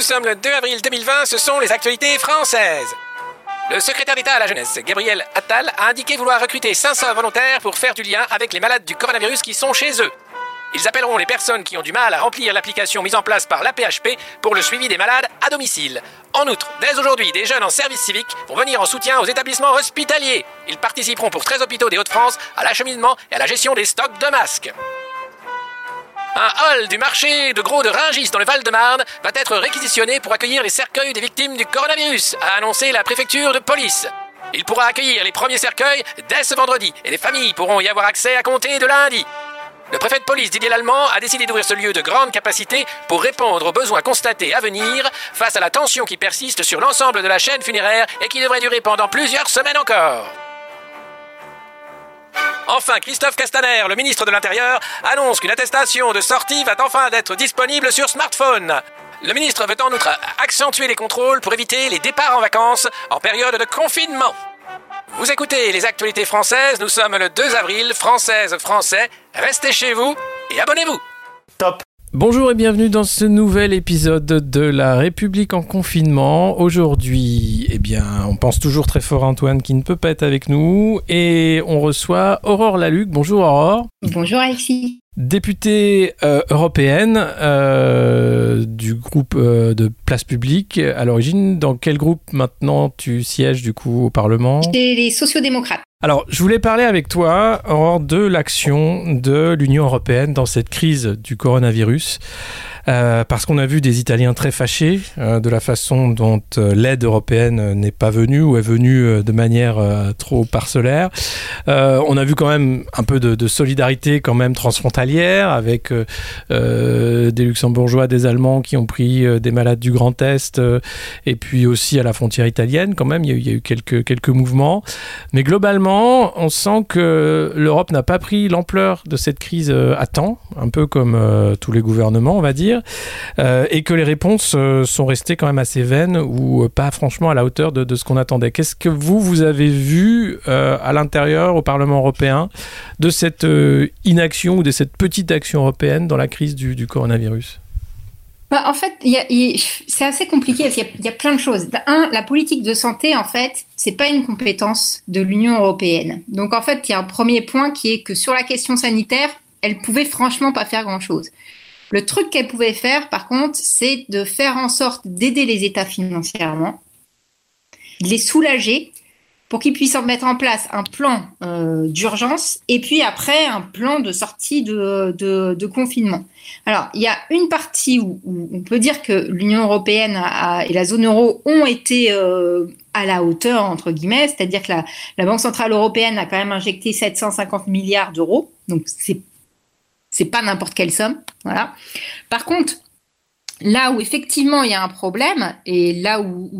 [0.00, 2.96] Nous sommes le 2 avril 2020, ce sont les actualités françaises.
[3.70, 7.76] Le secrétaire d'État à la jeunesse, Gabriel Attal, a indiqué vouloir recruter 500 volontaires pour
[7.76, 10.10] faire du lien avec les malades du coronavirus qui sont chez eux.
[10.74, 13.62] Ils appelleront les personnes qui ont du mal à remplir l'application mise en place par
[13.62, 16.00] l'APHP pour le suivi des malades à domicile.
[16.32, 19.74] En outre, dès aujourd'hui, des jeunes en service civique vont venir en soutien aux établissements
[19.74, 20.46] hospitaliers.
[20.66, 24.18] Ils participeront pour 13 hôpitaux des Hauts-de-France à l'acheminement et à la gestion des stocks
[24.18, 24.72] de masques.
[26.36, 30.32] Un hall du marché de gros de Ringis dans le Val-de-Marne va être réquisitionné pour
[30.32, 34.06] accueillir les cercueils des victimes du coronavirus, a annoncé la préfecture de police.
[34.54, 38.06] Il pourra accueillir les premiers cercueils dès ce vendredi et les familles pourront y avoir
[38.06, 39.24] accès à compter de lundi.
[39.92, 43.22] Le préfet de police Didier Lallemand a décidé d'ouvrir ce lieu de grande capacité pour
[43.22, 47.28] répondre aux besoins constatés à venir face à la tension qui persiste sur l'ensemble de
[47.28, 50.26] la chaîne funéraire et qui devrait durer pendant plusieurs semaines encore.
[52.68, 57.34] Enfin, Christophe Castaner, le ministre de l'Intérieur, annonce qu'une attestation de sortie va enfin être
[57.34, 58.80] disponible sur smartphone.
[59.22, 60.08] Le ministre veut en outre
[60.42, 64.34] accentuer les contrôles pour éviter les départs en vacances en période de confinement.
[65.18, 70.16] Vous écoutez les actualités françaises, nous sommes le 2 avril, française, français, restez chez vous
[70.50, 71.00] et abonnez-vous.
[71.58, 71.82] Top.
[72.12, 76.60] Bonjour et bienvenue dans ce nouvel épisode de La République en confinement.
[76.60, 80.24] Aujourd'hui, eh bien, on pense toujours très fort à Antoine qui ne peut pas être
[80.24, 83.08] avec nous et on reçoit Aurore Laluc.
[83.10, 83.86] Bonjour Aurore.
[84.12, 84.98] Bonjour Alexis.
[85.16, 91.60] Députée euh, européenne euh, du groupe euh, de Place Publique à l'origine.
[91.60, 94.62] Dans quel groupe maintenant tu sièges du coup au Parlement?
[94.62, 95.82] C'est les sociodémocrates.
[96.02, 101.04] Alors, je voulais parler avec toi, Aurore, de l'action de l'Union européenne dans cette crise
[101.04, 102.20] du coronavirus.
[102.90, 106.74] Euh, parce qu'on a vu des Italiens très fâchés euh, de la façon dont euh,
[106.74, 109.76] l'aide européenne n'est pas venue ou est venue de manière
[110.18, 111.10] trop parcellaire.
[111.66, 115.92] on a vu quand même un peu de, solidarité quand même transfrontalière avec
[116.50, 120.60] des Luxembourgeois, des Allemands qui ont pris des malades du Grand Est
[121.26, 123.24] et puis aussi à la frontière italienne quand même.
[123.24, 124.82] Il y a eu, y a eu quelques, quelques mouvements.
[125.32, 130.38] Mais globalement, on sent que l'Europe n'a pas pris l'ampleur de cette crise à temps,
[130.56, 131.18] un peu comme
[131.60, 132.79] tous les gouvernements, on va dire.
[133.38, 136.90] Euh, et que les réponses euh, sont restées quand même assez vaines ou euh, pas
[136.90, 138.50] franchement à la hauteur de, ce qu'on attendait.
[138.50, 142.48] Qu'est-ce que vous, vous avez vu à l'intérieur, au Parlement européen,
[142.98, 143.46] de cette
[144.04, 147.60] inaction ou de cette petite action européenne dans la crise du, coronavirus?
[148.50, 148.92] Bah, en fait,
[149.86, 151.68] c'est assez compliqué parce qu'il y, a plein de choses.
[151.86, 156.22] Un, la politique de santé, en fait, c'est pas une compétence de l'Union européenne.
[156.28, 158.76] Donc, en fait, il y a un premier point qui est que sur la question
[158.76, 159.30] sanitaire,
[159.62, 161.30] elle pouvait franchement pas faire grand-chose.
[161.90, 165.84] Le truc qu'elle pouvait faire, par contre, c'est de faire en sorte d'aider les États
[165.84, 166.80] financièrement,
[168.00, 168.92] de les soulager
[169.50, 173.98] pour qu'ils puissent mettre en place un plan euh, d'urgence et puis après un plan
[173.98, 176.24] de sortie de, confinement.
[176.66, 180.22] Alors, il y a une partie où, on peut dire que l'Union européenne
[180.68, 184.72] et la zone euro ont été euh, à la hauteur, entre guillemets, c'est-à-dire que
[185.18, 189.20] la, Banque Centrale Européenne a quand même injecté 750 milliards d'euros, donc c'est
[190.10, 191.20] c'est pas n'importe quelle somme.
[191.44, 191.74] Voilà.
[192.28, 192.74] Par contre,
[193.62, 196.50] là où effectivement il y a un problème, et là où,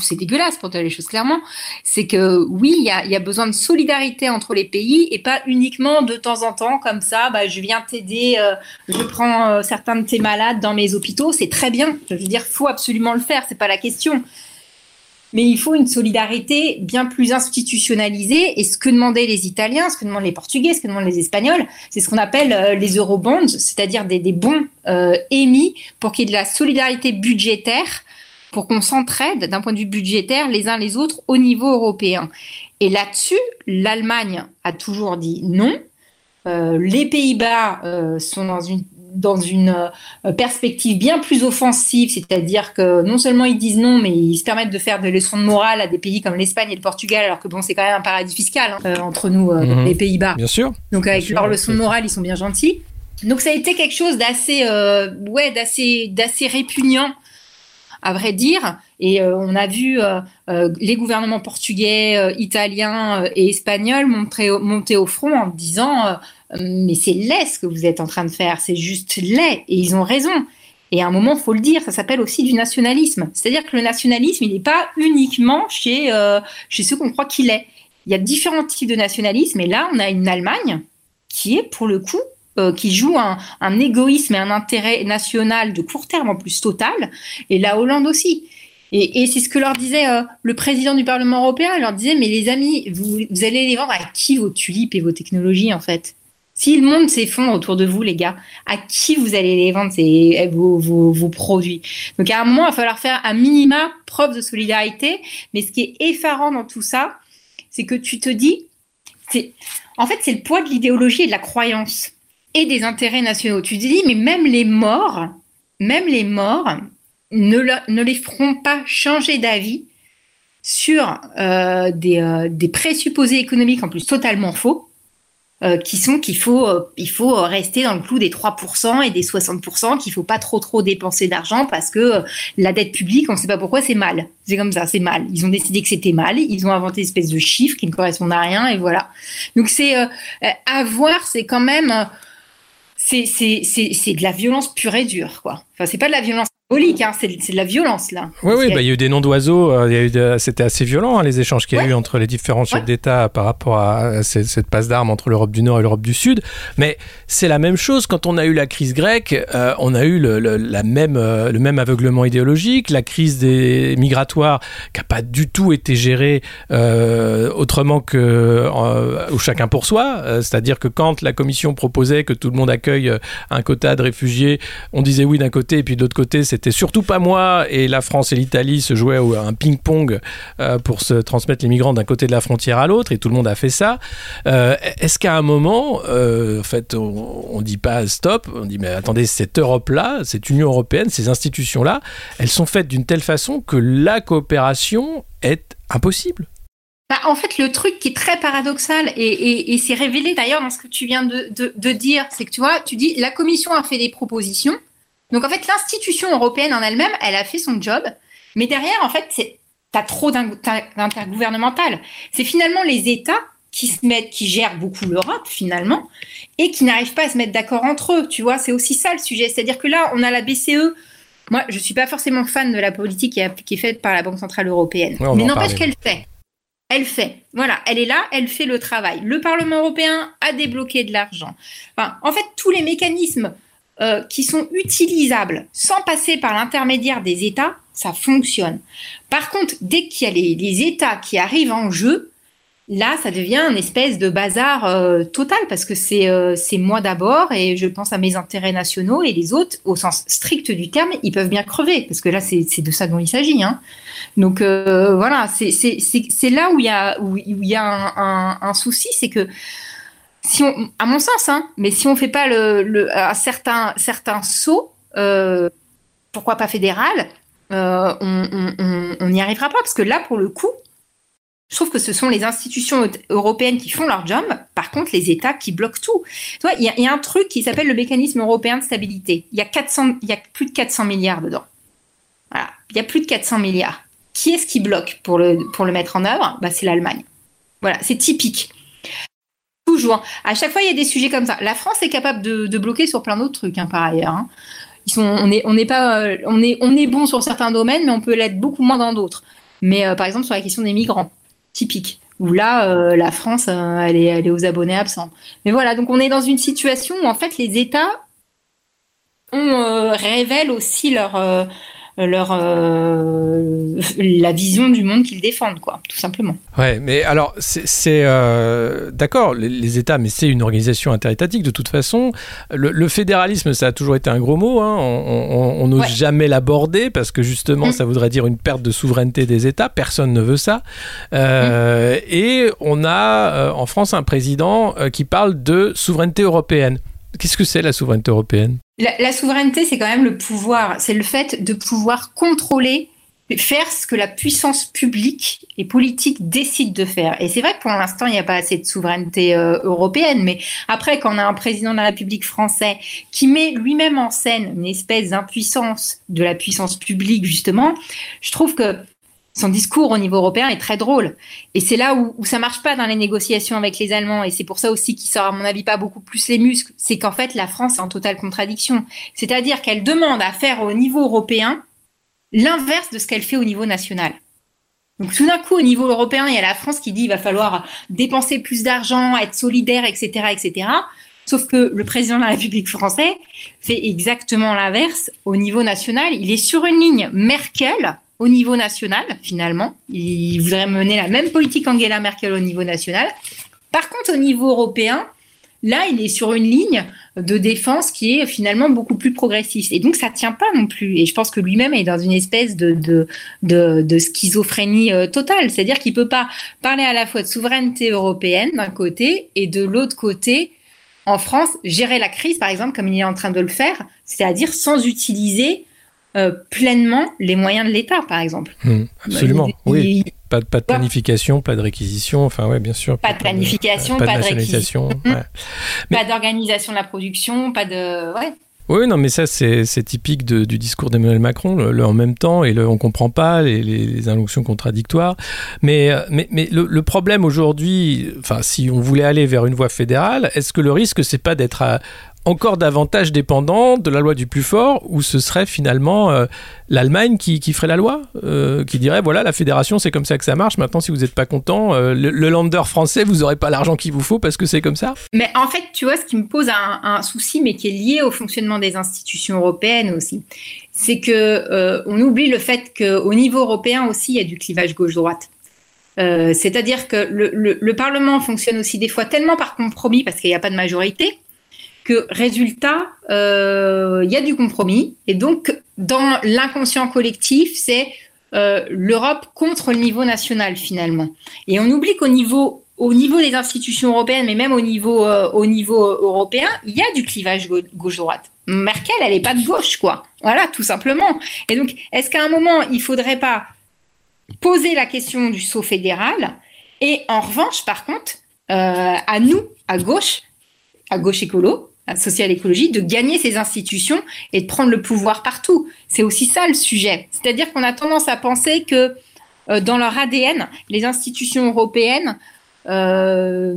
[0.00, 1.40] c'est dégueulasse pour dire les choses clairement,
[1.82, 6.02] c'est que oui, il y, a, besoin de solidarité entre les pays et pas uniquement
[6.02, 8.54] de temps en temps comme ça, bah, je viens t'aider, euh,
[8.88, 11.96] je prends euh, certains de tes malades dans mes hôpitaux, c'est très bien.
[12.08, 14.22] Je veux dire, faut absolument le faire, c'est pas la question
[15.32, 18.58] mais il faut une solidarité bien plus institutionnalisée.
[18.58, 21.18] Et ce que demandaient les Italiens, ce que demandent les Portugais, ce que demandent les
[21.18, 26.24] Espagnols, c'est ce qu'on appelle euh, les eurobonds, c'est-à-dire des, bons euh, émis pour qu'il
[26.24, 28.02] y ait de la solidarité budgétaire,
[28.52, 32.28] pour qu'on s'entraide d'un point de vue budgétaire les uns les autres au niveau européen.
[32.80, 35.78] Et là-dessus, l'Allemagne a toujours dit non.
[36.46, 37.82] Euh, les Pays-Bas
[38.18, 38.82] sont dans une
[39.14, 39.74] dans une
[40.24, 44.44] euh, perspective bien plus offensive, c'est-à-dire que non seulement ils disent non, mais ils se
[44.44, 47.24] permettent de faire des leçons de morale à des pays comme l'Espagne et le Portugal,
[47.24, 49.84] alors que bon, c'est quand même un paradis fiscal hein, euh, entre nous, euh, mhm.
[49.84, 50.34] les Pays-Bas.
[50.36, 50.72] Bien sûr.
[50.92, 52.82] Donc avec leurs leçons de morale, ils sont bien gentils.
[53.22, 54.64] Donc ça a été quelque chose d'assez,
[55.28, 57.10] ouais, d'assez, d'assez répugnant
[58.02, 58.78] à vrai dire.
[59.00, 59.98] Et on a vu
[60.46, 66.18] les gouvernements portugais, italiens et espagnols monter, au front en disant
[66.58, 69.76] mais c'est laid ce que vous êtes en train de faire, c'est juste laid, et
[69.76, 70.32] ils ont raison.
[70.92, 73.30] Et à un moment, faut le dire, ça s'appelle aussi du nationalisme.
[73.32, 77.66] C'est-à-dire que le nationalisme, il n'est pas uniquement chez, euh, ceux qu'on croit qu'il est.
[78.06, 80.80] Il y a différents types de nationalisme, et là, on a une Allemagne
[81.28, 82.20] qui est, pour le coup,
[82.58, 87.10] euh, qui joue un, égoïsme et un intérêt national de court terme en plus total,
[87.50, 88.48] et la Hollande aussi.
[88.92, 91.70] Et, c'est ce que leur disait euh, le président du Parlement européen.
[91.76, 95.00] Il leur disait, mais les amis, vous, allez les vendre à qui vos tulipes et
[95.00, 96.14] vos technologies, en fait?
[96.54, 99.92] Si le monde s'effondre autour de vous, les gars, à qui vous allez les vendre
[99.92, 101.80] ces, vos, vos, vos, produits?
[102.18, 105.20] Donc à un moment, il va falloir faire un minima preuve de solidarité.
[105.54, 107.16] Mais ce qui est effarant dans tout ça,
[107.70, 108.66] c'est que tu te dis,
[109.96, 112.12] en fait, c'est le poids de l'idéologie et de la croyance
[112.52, 113.60] et des intérêts nationaux.
[113.62, 115.28] Tu te dis, mais même les morts,
[115.78, 116.76] même les morts
[117.30, 119.84] ne, ne les feront pas changer d'avis
[120.62, 124.90] sur euh, des, euh, des présupposés économiques en plus totalement faux
[125.62, 129.10] euh, qui sont qu'il faut, euh, il faut rester dans le clou des 3% et
[129.10, 132.22] des 60%, qu'il faut pas trop trop dépenser d'argent parce que euh,
[132.56, 134.26] la dette publique, on ne sait pas pourquoi, c'est mal.
[134.46, 135.26] C'est comme ça, c'est mal.
[135.30, 137.92] Ils ont décidé que c'était mal, ils ont inventé une espèce de chiffres qui ne
[137.92, 139.10] correspondent à rien et voilà.
[139.54, 142.08] Donc c'est à voir, c'est quand même
[142.96, 145.62] c'est de la violence pure et dure quoi.
[145.74, 148.30] Enfin c'est pas de la violence Hein, c'est de la violence là.
[148.44, 151.24] Oui, oui, bah, il y a eu des noms d'oiseaux, euh, c'était assez violent hein,
[151.24, 154.68] les échanges qu'il y a eu entre les différents chefs d'État par rapport à cette,
[154.68, 156.42] passe d'armes entre l'Europe du Nord et l'Europe du Sud.
[156.78, 156.96] Mais
[157.26, 160.20] c'est la même chose quand on a eu la crise grecque, euh, on a eu
[160.20, 164.60] le, la même, euh, le même aveuglement idéologique, la crise des migratoires
[164.92, 168.68] qui n'a pas du tout été gérée autrement que
[169.32, 170.22] au chacun pour soi.
[170.42, 173.12] C'est-à-dire que quand la Commission proposait que tout le monde accueille
[173.50, 174.60] un quota de réfugiés,
[174.92, 177.64] on disait oui d'un côté et puis de l'autre côté c'était c'était surtout pas moi
[177.70, 180.20] et la France et l'Italie se jouaient un ping-pong
[180.60, 183.30] euh, pour se transmettre les migrants d'un côté de la frontière à l'autre et tout
[183.30, 183.98] le monde a fait ça.
[184.46, 188.76] Euh, est-ce qu'à un moment, euh, en fait, on, ne dit pas stop, on dit
[188.76, 192.02] mais attendez, cette Europe-là, cette Union européenne, ces institutions-là,
[192.38, 196.46] elles sont faites d'une telle façon que la coopération est impossible.
[197.08, 200.76] Bah, en fait, le truc qui est très paradoxal et, c'est révélé d'ailleurs dans ce
[200.78, 203.82] que tu viens de, de dire, c'est que tu vois, tu dis la Commission a
[203.82, 204.76] fait des propositions,
[205.32, 208.02] donc en fait, l'institution européenne en elle-même, elle a fait son job,
[208.56, 209.60] mais derrière, en fait, c'est
[209.92, 212.00] t'as trop d'intergouvernemental.
[212.32, 213.40] C'est finalement les États
[213.72, 216.08] qui se mettent, qui gèrent beaucoup l'Europe finalement,
[216.58, 218.28] et qui n'arrivent pas à se mettre d'accord entre eux.
[218.28, 219.48] Tu vois, c'est aussi ça le sujet.
[219.48, 220.94] C'est-à-dire que là, on a la BCE.
[221.50, 224.38] Moi, je suis pas forcément fan de la politique qui, est faite par la Banque
[224.38, 226.26] centrale européenne, mais n'empêche qu'elle fait.
[226.88, 227.36] Elle fait.
[227.52, 229.20] Voilà, elle est là, elle fait le travail.
[229.22, 231.54] Le Parlement européen a débloqué de l'argent.
[231.96, 233.54] Enfin, en fait, tous les mécanismes
[234.02, 238.78] euh, qui sont utilisables sans passer par l'intermédiaire des États, ça fonctionne.
[239.28, 242.30] Par contre, dès qu'il y a les, États qui arrivent en jeu,
[242.88, 245.92] là, ça devient un espèce de bazar euh, total parce que
[246.26, 249.96] euh, c'est moi d'abord et je pense à mes intérêts nationaux et les autres, au
[249.96, 253.18] sens strict du terme, ils peuvent bien crever parce que là, c'est de ça dont
[253.18, 253.62] il s'agit.
[253.62, 253.80] Hein.
[254.38, 256.78] Donc voilà, c'est là où
[257.36, 259.46] il y a, un souci, c'est que
[260.42, 260.64] si
[260.98, 265.68] à mon sens, hein, mais si on fait pas un certain, saut, euh,
[266.32, 267.28] pourquoi pas fédéral,
[267.72, 268.14] euh,
[269.20, 269.78] on n'y arrivera pas.
[269.78, 270.70] Parce que là, pour le coup,
[271.70, 275.30] je trouve que ce sont les institutions européennes qui font leur job, par contre, les
[275.30, 276.24] États qui bloquent tout.
[276.78, 279.46] Il y, a un truc qui s'appelle le mécanisme européen de stabilité.
[279.52, 281.64] Il y, a 400, il y a plus de 400 milliards dedans.
[282.90, 284.02] Il y a plus de 400 milliards.
[284.32, 286.58] Qui est-ce qui bloque pour le, pour le mettre en œuvre?
[286.60, 287.22] Bah, C'est l'Allemagne.
[287.82, 288.70] Voilà, c'est typique.
[290.44, 291.56] À chaque fois, il y a des sujets comme ça.
[291.60, 294.32] La France est capable de, bloquer sur plein d'autres trucs, hein, par ailleurs.
[294.32, 294.48] Hein.
[295.06, 297.70] Ils sont, on est, on n'est pas, euh, on est, on est bon sur certains
[297.70, 299.42] domaines, mais on peut l'être beaucoup moins dans d'autres.
[299.82, 301.30] Mais euh, par exemple sur la question des migrants,
[301.72, 302.20] typique.
[302.38, 305.30] Où là, euh, la France, elle, est, est aux abonnés absents.
[305.64, 308.20] Mais voilà, donc on est dans une situation où en fait les États
[309.52, 311.34] on, révèlent aussi leur
[312.26, 316.56] leur euh, la vision du monde qu'ils défendent, quoi, tout simplement.
[316.76, 321.88] Ouais, mais alors c'est euh, d'accord, les, États, mais c'est une organisation interétatique de toute
[321.88, 322.32] façon.
[322.70, 324.80] Le, fédéralisme, ça a toujours été un gros mot.
[324.80, 324.96] Hein.
[324.98, 327.92] On n'ose jamais l'aborder parce que justement, mm.
[327.92, 329.88] ça voudrait dire une perte de souveraineté des États.
[329.88, 330.82] Personne ne veut ça.
[331.34, 332.20] Euh, mm.
[332.28, 336.98] Et on a en France un président qui parle de souveraineté européenne.
[337.38, 338.78] Qu'est-ce que c'est la souveraineté européenne?
[338.98, 341.00] La, souveraineté, c'est quand même le pouvoir.
[341.00, 343.08] C'est le fait de pouvoir contrôler,
[343.56, 347.40] faire ce que la puissance publique et politique décide de faire.
[347.40, 350.42] Et c'est vrai que pour l'instant, il n'y a pas assez de souveraineté euh, européenne.
[350.42, 350.58] Mais
[350.88, 352.98] après, quand on a un président de la République français
[353.30, 357.94] qui met lui-même en scène une espèce d'impuissance de la puissance publique, justement,
[358.42, 358.96] je trouve que
[359.54, 361.36] son discours au niveau européen est très drôle.
[361.74, 364.44] Et c'est là où, où ça marche pas dans les négociations avec les Allemands.
[364.44, 366.92] Et c'est pour ça aussi qu'il sort, à mon avis, pas beaucoup plus les muscles.
[366.96, 369.04] C'est qu'en fait, la France est en totale contradiction.
[369.34, 371.82] C'est-à-dire qu'elle demande à faire au niveau européen
[372.52, 374.32] l'inverse de ce qu'elle fait au niveau national.
[375.18, 377.28] Donc tout d'un coup, au niveau européen, il y a la France qui dit il
[377.28, 380.88] va falloir dépenser plus d'argent, être solidaire, etc., etc.
[381.44, 383.34] Sauf que le président de la République française
[383.80, 386.32] fait exactement l'inverse au niveau national.
[386.32, 389.94] Il est sur une ligne Merkel, au niveau national, finalement.
[390.08, 393.28] Il voudrait mener la même politique Angela Merkel au niveau national.
[393.92, 395.26] Par contre, au niveau européen,
[395.82, 397.04] Là, il est sur une ligne
[397.38, 399.92] de défense qui est finalement beaucoup plus progressiste.
[399.92, 401.16] Et donc, ça tient pas non plus.
[401.18, 403.26] Et je pense que lui-même est dans une espèce de, de,
[404.02, 405.70] de, schizophrénie euh, totale.
[405.70, 406.50] C'est-à-dire qu'il peut pas
[406.82, 410.72] parler à la fois de souveraineté européenne d'un côté et de l'autre côté,
[411.24, 414.02] en France, gérer la crise, par exemple, comme il est en train de le faire,
[414.26, 415.86] c'est-à-dire sans utiliser
[416.36, 418.74] euh, pleinement les moyens de l'État, par exemple.
[418.84, 420.24] Mmh, absolument, oui.
[420.48, 423.18] Pas, pas, de planification, pas de réquisition, enfin ouais, bien sûr.
[423.18, 425.08] Pas de planification, pas, de, réquisition.
[426.10, 428.34] Pas d'organisation de la production, pas de...
[428.34, 428.52] Ouais.
[428.90, 432.64] Oui, non, mais ça, c'est typique de, du discours d'Emmanuel Macron, le, en même temps,
[432.64, 435.36] et le, on ne comprend pas les, les, injonctions contradictoires.
[435.80, 439.74] Mais, euh, mais, mais le, le problème aujourd'hui, enfin, si on voulait aller vers une
[439.74, 442.00] voie fédérale, est-ce que le risque, c'est pas d'être
[442.44, 446.46] encore davantage dépendant de la loi du plus fort, où ce serait finalement euh,
[446.88, 450.38] l'Allemagne qui, qui, ferait la loi, euh, qui dirait voilà, la fédération, c'est comme ça
[450.38, 450.78] que ça marche.
[450.78, 454.12] Maintenant, si vous n'êtes pas content, euh, le, lander français, vous n'aurez pas l'argent qu'il
[454.12, 455.14] vous faut parce que c'est comme ça.
[455.34, 457.92] Mais en fait, tu vois, ce qui me pose un, un, souci, mais qui est
[457.92, 460.42] lié au fonctionnement des institutions européennes aussi,
[460.92, 464.94] c'est que on oublie le fait qu'au niveau européen aussi, il y a du clivage
[464.94, 465.50] gauche-droite.
[466.16, 470.50] C'est-à-dire que le, le, le Parlement fonctionne aussi des fois tellement par compromis parce qu'il
[470.50, 471.38] n'y a pas de majorité
[472.04, 475.16] que résultat, euh, il y a du compromis.
[475.26, 478.08] Et donc, dans l'inconscient collectif, c'est
[478.54, 481.28] euh, l'Europe contre le niveau national finalement.
[481.66, 485.50] Et on oublie qu'au niveau au niveau des institutions européennes, mais même au niveau, euh,
[485.52, 488.50] au niveau européen, il y a du clivage gauche-droite.
[488.66, 490.24] Merkel, elle n'est pas de gauche, quoi.
[490.42, 491.40] Voilà, tout simplement.
[491.70, 493.64] Et donc, est-ce qu'à un moment, il ne faudrait pas
[494.60, 496.58] poser la question du saut fédéral
[497.00, 498.32] et en revanche, par contre,
[498.68, 500.42] à nous, à gauche,
[501.08, 505.88] à gauche écolo, social écologie, de gagner ces institutions et de prendre le pouvoir partout.
[506.08, 507.28] C'est aussi ça le sujet.
[507.30, 509.14] C'est-à-dire qu'on a tendance à penser que
[509.70, 512.36] euh, dans leur ADN, les institutions européennes
[512.88, 513.74] euh,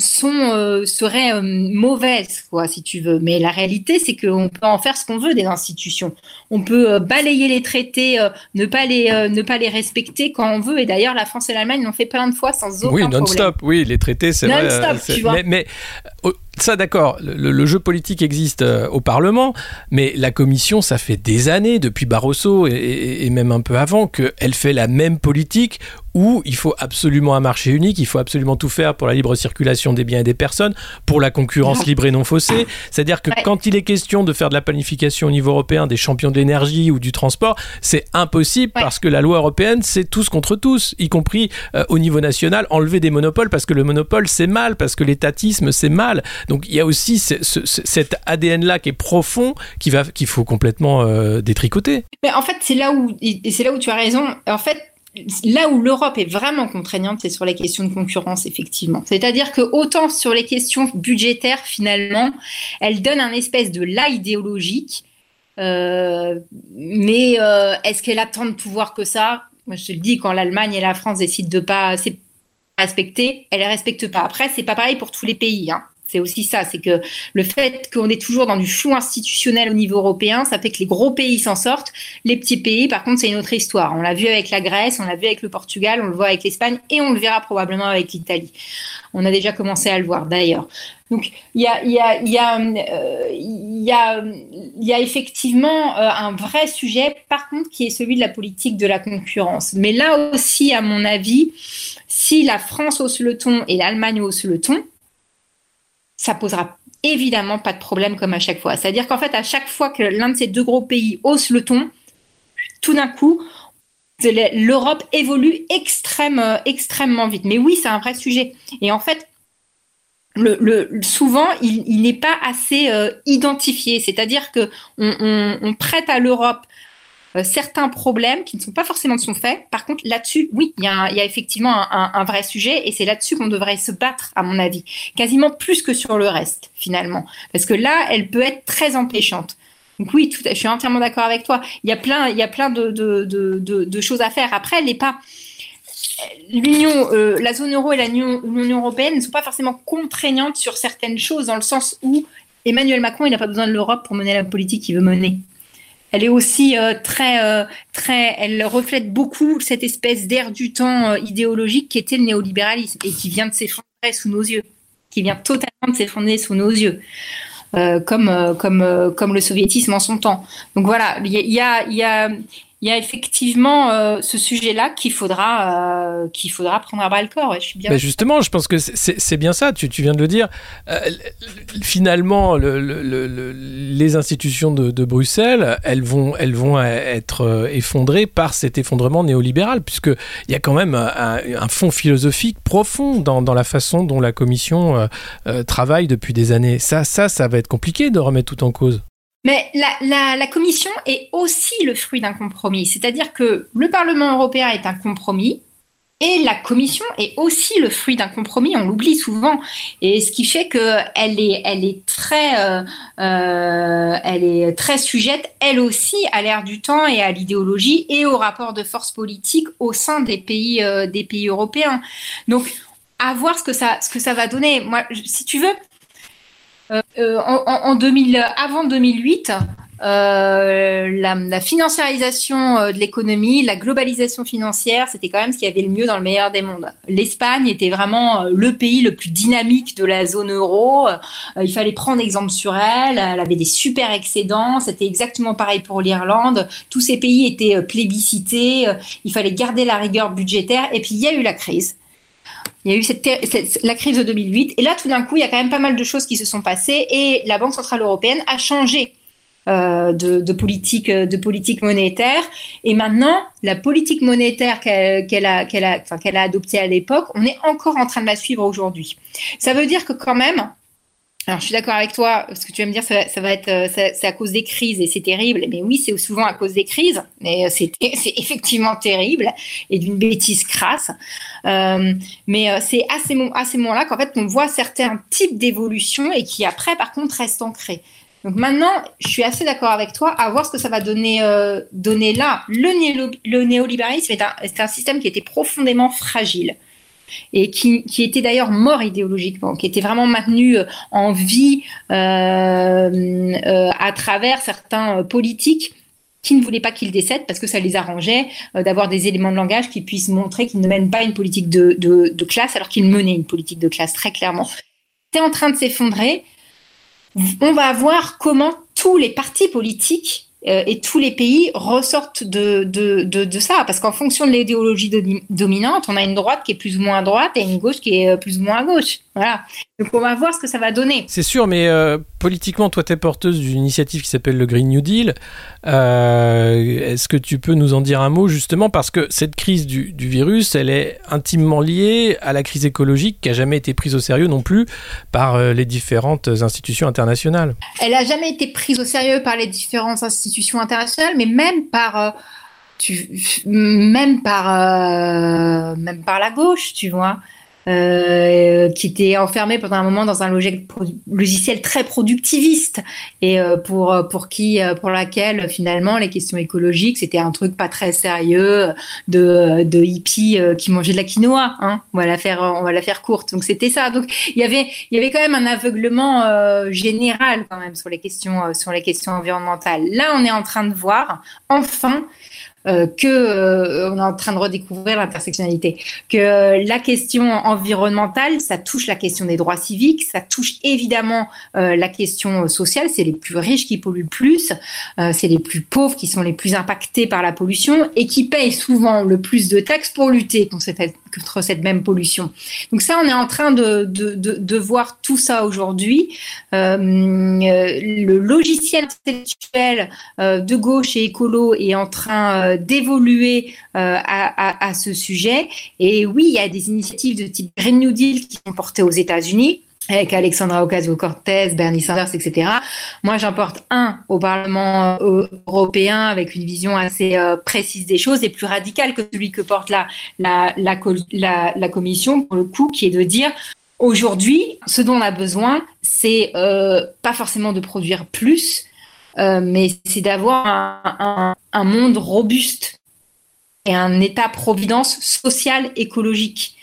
[0.00, 3.20] sont euh, seraient mauvaises, quoi, si tu veux.
[3.20, 6.12] Mais la réalité, c'est qu'on peut en faire ce qu'on veut des institutions.
[6.50, 8.18] On peut balayer les traités,
[8.54, 10.80] ne pas les ne pas les respecter quand on veut.
[10.80, 13.56] Et d'ailleurs, la France et l'Allemagne l'ont fait plein de fois sans aucun oui, non-stop.
[13.62, 14.96] Oui, les traités, c'est vrai.
[15.06, 15.34] Tu vois.
[15.34, 15.66] Mais, mais
[16.62, 19.54] ça, d'accord, le, jeu politique existe au Parlement,
[19.90, 24.06] mais la Commission, ça fait des années, depuis Barroso et, et même un peu avant,
[24.06, 25.80] qu'elle fait la même politique
[26.14, 29.34] où il faut absolument un marché unique, il faut absolument tout faire pour la libre
[29.34, 30.74] circulation des biens et des personnes,
[31.06, 32.66] pour la concurrence libre et non faussée.
[32.90, 35.96] C'est-à-dire que quand il est question de faire de la planification au niveau européen des
[35.96, 40.28] champions de l'énergie ou du transport, c'est impossible parce que la loi européenne, c'est tous
[40.28, 44.28] contre tous, y compris euh, au niveau national, enlever des monopoles parce que le monopole,
[44.28, 46.22] c'est mal, parce que l'étatisme, c'est mal.
[46.52, 51.00] Donc il y a aussi cet ADN-là qui est profond, qui va, qu'il faut complètement
[51.00, 52.04] euh, détricoter.
[52.22, 54.22] Mais en fait, c'est là où, là où tu as raison.
[54.46, 54.76] En fait,
[55.44, 59.02] là où l'Europe est vraiment contraignante, c'est sur les questions de concurrence, effectivement.
[59.06, 62.30] C'est-à-dire que autant sur les questions budgétaires, finalement,
[62.82, 65.04] elle donne un espèce de là idéologique.
[65.58, 66.38] Euh,
[66.74, 69.44] mais euh, est-ce qu'elle a tant de pouvoir que ça?
[69.66, 71.96] Moi, je te le dis, quand l'Allemagne et la France décident de pas
[72.76, 74.20] respecter, elle ne respecte pas.
[74.20, 75.70] Après, c'est pas pareil pour tous les pays.
[75.70, 75.82] Hein.
[76.12, 77.00] C'est aussi ça, c'est que
[77.32, 80.80] le fait qu'on est toujours dans du flou institutionnel au niveau européen, ça fait que
[80.80, 81.90] les gros pays s'en sortent.
[82.26, 83.94] Les petits pays, par contre, c'est une autre histoire.
[83.96, 86.26] On l'a vu avec la Grèce, on l'a vu avec le Portugal, on le voit
[86.26, 88.52] avec l'Espagne et on le verra probablement avec l'Italie.
[89.14, 90.68] On a déjà commencé à le voir d'ailleurs.
[91.10, 91.66] Donc il y
[94.92, 98.98] a, effectivement un vrai sujet, par contre, qui est celui de la politique de la
[98.98, 99.72] concurrence.
[99.72, 101.52] Mais là aussi, à mon avis,
[102.06, 104.84] si la France hausse le ton et l'Allemagne hausse le ton,
[106.22, 108.76] ça posera évidemment pas de problème comme à chaque fois.
[108.76, 111.64] C'est-à-dire qu'en fait, à chaque fois que l'un de ces deux gros pays hausse le
[111.64, 111.90] ton,
[112.80, 113.42] tout d'un coup,
[114.22, 117.44] l'Europe évolue extrêmement, extrêmement vite.
[117.44, 118.54] Mais oui, c'est un vrai sujet.
[118.80, 119.26] Et en fait,
[121.02, 123.98] souvent, il, n'est pas assez euh, identifié.
[123.98, 126.64] C'est-à-dire que on prête à l'Europe
[127.36, 129.66] euh, certains problèmes qui ne sont pas forcément de son fait.
[129.70, 133.48] Par contre, là-dessus, oui, il y, a effectivement un, vrai sujet et c'est là-dessus qu'on
[133.48, 134.84] devrait se battre, à mon avis,
[135.16, 137.24] quasiment plus que sur le reste, finalement.
[137.52, 139.56] Parce que là, elle peut être très empêchante.
[139.98, 141.62] Donc oui, tout, je suis entièrement d'accord avec toi.
[141.84, 144.52] Il y a plein, il y a plein de, choses à faire.
[144.52, 144.82] Après,
[146.50, 151.18] l'Union, euh, la zone euro et l'Union européenne ne sont pas forcément contraignantes sur certaines
[151.18, 152.26] choses, dans le sens où
[152.64, 155.38] Emmanuel Macron, il n'a pas besoin de l'Europe pour mener la politique qu'il veut mener
[156.12, 161.10] elle est aussi euh, très, euh, très, elle reflète beaucoup cette espèce d'air du temps
[161.10, 164.62] euh, idéologique qui était le néolibéralisme et qui vient de s'effondrer sous nos yeux,
[165.10, 167.00] qui vient totalement de s'effondrer sous nos yeux.
[168.04, 170.44] comme, comme, comme le soviétisme en son temps.
[170.76, 172.28] Donc voilà, il y a, y a,
[172.82, 177.22] il y a effectivement euh, ce sujet-là qu'il faudra, euh, qu'il faudra prendre à bras
[177.22, 177.54] le corps.
[177.54, 177.90] je suis bien.
[177.90, 179.72] Bah, justement, je pense que c'est bien ça.
[179.72, 180.48] Tu, tu, viens de le dire.
[180.90, 180.98] Euh,
[181.80, 188.52] finalement, le, le, les institutions de, de, Bruxelles, elles vont, elles vont être effondrées par
[188.52, 190.10] cet effondrement néolibéral, puisque
[190.48, 194.20] il y a quand même un, un fond philosophique profond dans, dans, la façon dont
[194.20, 195.08] la Commission
[195.68, 196.80] travaille depuis des années.
[196.80, 199.02] Ça, ça, ça va être compliqué de remettre tout en cause.
[199.44, 202.86] Mais la, la, Commission est aussi le fruit d'un compromis.
[202.86, 205.62] C'est-à-dire que le Parlement européen est un compromis
[206.22, 208.76] et la Commission est aussi le fruit d'un compromis.
[208.76, 209.60] On l'oublie souvent.
[210.00, 212.84] Et ce qui fait qu'elle est, elle est, très, euh,
[213.18, 218.24] euh, elle est très sujette, elle aussi, à l'ère du temps et à l'idéologie et
[218.24, 222.00] au rapport de force politique au sein des pays, euh, des pays européens.
[222.46, 222.72] Donc,
[223.18, 224.80] à voir ce que ça, ce que ça va donner.
[224.80, 225.74] Moi, si tu veux,
[227.18, 229.52] euh, en, 2000, avant 2008,
[230.02, 235.82] euh, la, financiarisation euh, de l'économie, la globalisation financière, c'était quand même ce qui avait
[235.82, 236.92] le mieux dans le meilleur des mondes.
[237.08, 241.08] L'Espagne était vraiment le pays le plus dynamique de la zone euro.
[241.60, 243.18] il fallait prendre exemple sur elle.
[243.18, 244.80] Elle avait des super excédents.
[244.80, 246.68] C'était exactement pareil pour l'Irlande.
[246.90, 248.86] Tous ces pays étaient plébiscités.
[249.24, 250.88] Il fallait garder la rigueur budgétaire.
[250.92, 251.96] Et puis il y a eu la crise.
[252.84, 253.26] Il y a eu cette,
[253.82, 254.74] la crise de 2008.
[254.76, 256.36] Et là, tout d'un coup, il y a quand même pas mal de choses qui
[256.36, 257.06] se sont passées.
[257.10, 259.14] Et la Banque Centrale Européenne a changé
[259.68, 262.42] euh, de, politique, de politique monétaire.
[262.82, 267.56] Et maintenant, la politique monétaire qu'elle a, a, qu'elle a adoptée à l'époque, on est
[267.64, 269.16] encore en train de la suivre aujourd'hui.
[269.60, 270.68] Ça veut dire que quand même,
[271.46, 273.68] alors, je suis d'accord avec toi, ce que tu vas me dire, ça, va être,
[273.68, 275.64] euh, c'est à cause des crises et c'est terrible.
[275.68, 279.50] Mais oui, c'est souvent à cause des crises, mais euh, c'est effectivement terrible
[279.90, 281.10] et d'une bêtise crasse.
[281.66, 282.14] Euh,
[282.46, 286.94] mais c'est à ces, moments-là qu'en fait, on voit certains types d'évolution et qui après,
[286.94, 288.02] par contre, restent ancrés.
[288.44, 291.40] Donc maintenant, je suis assez d'accord avec toi à voir ce que ça va donner,
[291.92, 292.62] donner là.
[292.68, 296.76] Le, le néolibéralisme est un, est un système qui était profondément fragile
[297.52, 303.90] et qui, était d'ailleurs mort idéologiquement, qui était vraiment maintenu euh, en vie euh, euh,
[303.98, 305.94] à travers certains politiques
[306.42, 309.56] qui ne voulaient pas qu'il décède parce que ça les arrangeait d'avoir des éléments de
[309.56, 313.34] langage qui puissent montrer qu'ils ne mènent pas une politique de, classe alors qu'ils menaient
[313.34, 314.68] une politique de classe très clairement.
[315.32, 316.42] C'est en train de s'effondrer.
[317.60, 323.24] On va voir comment tous les partis politiques et tous les pays ressortent de, de,
[323.24, 323.82] de, ça.
[323.86, 325.10] Parce qu'en fonction de l'idéologie
[325.50, 328.00] dominante, on a une droite qui est plus ou moins à droite et une gauche
[328.00, 329.18] qui est euh, plus ou moins à gauche.
[329.34, 329.62] Voilà.
[329.98, 331.24] Donc on va voir ce que ça va donner.
[331.28, 334.88] C'est sûr, mais euh, politiquement, toi, tu es porteuse d'une initiative qui s'appelle le Green
[334.88, 335.34] New Deal.
[335.84, 340.12] Est-ce que tu peux nous en dire un mot, justement, parce que cette crise du,
[340.12, 344.14] du, virus, elle est intimement liée à la crise écologique qui n'a jamais été prise
[344.14, 344.86] au sérieux non plus
[345.30, 347.74] par les différentes institutions internationales?
[348.00, 352.16] Elle n'a jamais été prise au sérieux par les différentes institutions internationales, mais même par,
[352.16, 352.30] euh,
[352.98, 353.30] tu,
[353.66, 357.38] même par, euh, même par la gauche, tu vois.
[357.88, 363.02] Euh, qui était enfermé pendant un moment dans un logiciel très productiviste.
[363.40, 367.76] Et euh, pour pour qui euh, pour laquelle finalement les questions écologiques c'était un truc
[367.76, 368.94] pas très sérieux
[369.26, 372.02] de de hippies qui mangeaient de la quinoa hein.
[372.14, 373.52] On va la faire on va la faire courte.
[373.52, 374.10] Donc c'était ça.
[374.10, 376.44] Donc il y avait il y avait quand même un aveuglement
[376.92, 380.04] général quand même sur les questions sur les questions environnementales.
[380.12, 382.24] Là on est en train de voir enfin
[382.88, 388.60] euh, que euh, on est en train de redécouvrir l'intersectionnalité, que euh, la question environnementale,
[388.60, 393.08] ça touche la question des droits civiques, ça touche évidemment la question sociale.
[393.12, 394.72] C'est les plus riches qui polluent le plus,
[395.32, 398.72] c'est les plus pauvres qui sont les plus impactés par la pollution et qui payent
[398.72, 402.50] souvent le plus de taxes pour lutter contre cette, contre cette même pollution.
[402.90, 406.36] Donc ça, on est en train de, de, de, voir tout ça aujourd'hui.
[406.72, 415.68] le logiciel intellectuel de gauche et écolo est en train d'évoluer euh, à, ce sujet.
[415.98, 419.02] Et oui, il y a des initiatives de type Green New Deal qui sont portées
[419.02, 422.70] aux États-Unis avec Alexandra Ocasio-Cortez, Bernie Sanders, etc.
[423.22, 428.42] Moi, j'importe un au Parlement euh, européen avec une vision assez euh, précise des choses
[428.42, 430.06] et plus radicale que celui que porte la,
[430.38, 433.50] la, la, Commission, pour le coup, qui est de dire
[433.98, 438.86] aujourd'hui, ce dont on a besoin, c'est pas forcément de produire plus,
[439.38, 443.00] euh, mais c'est d'avoir un, un, monde robuste
[443.86, 446.76] et un état-providence social, écologique,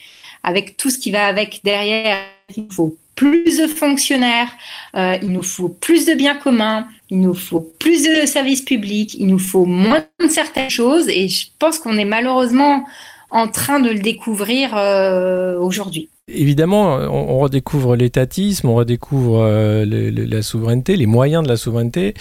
[0.43, 2.17] avec tout ce qui va avec derrière.
[2.55, 4.47] Il nous faut plus de fonctionnaires,
[4.95, 9.13] euh, il nous faut plus de biens communs, il nous faut plus de services publics,
[9.13, 12.85] il nous faut moins de certaines choses, et je pense qu'on est malheureusement
[13.29, 16.07] en train de le découvrir euh, aujourd'hui.
[16.29, 22.13] Évidemment, on, redécouvre l'étatisme, on redécouvre euh, la souveraineté, les moyens de la souveraineté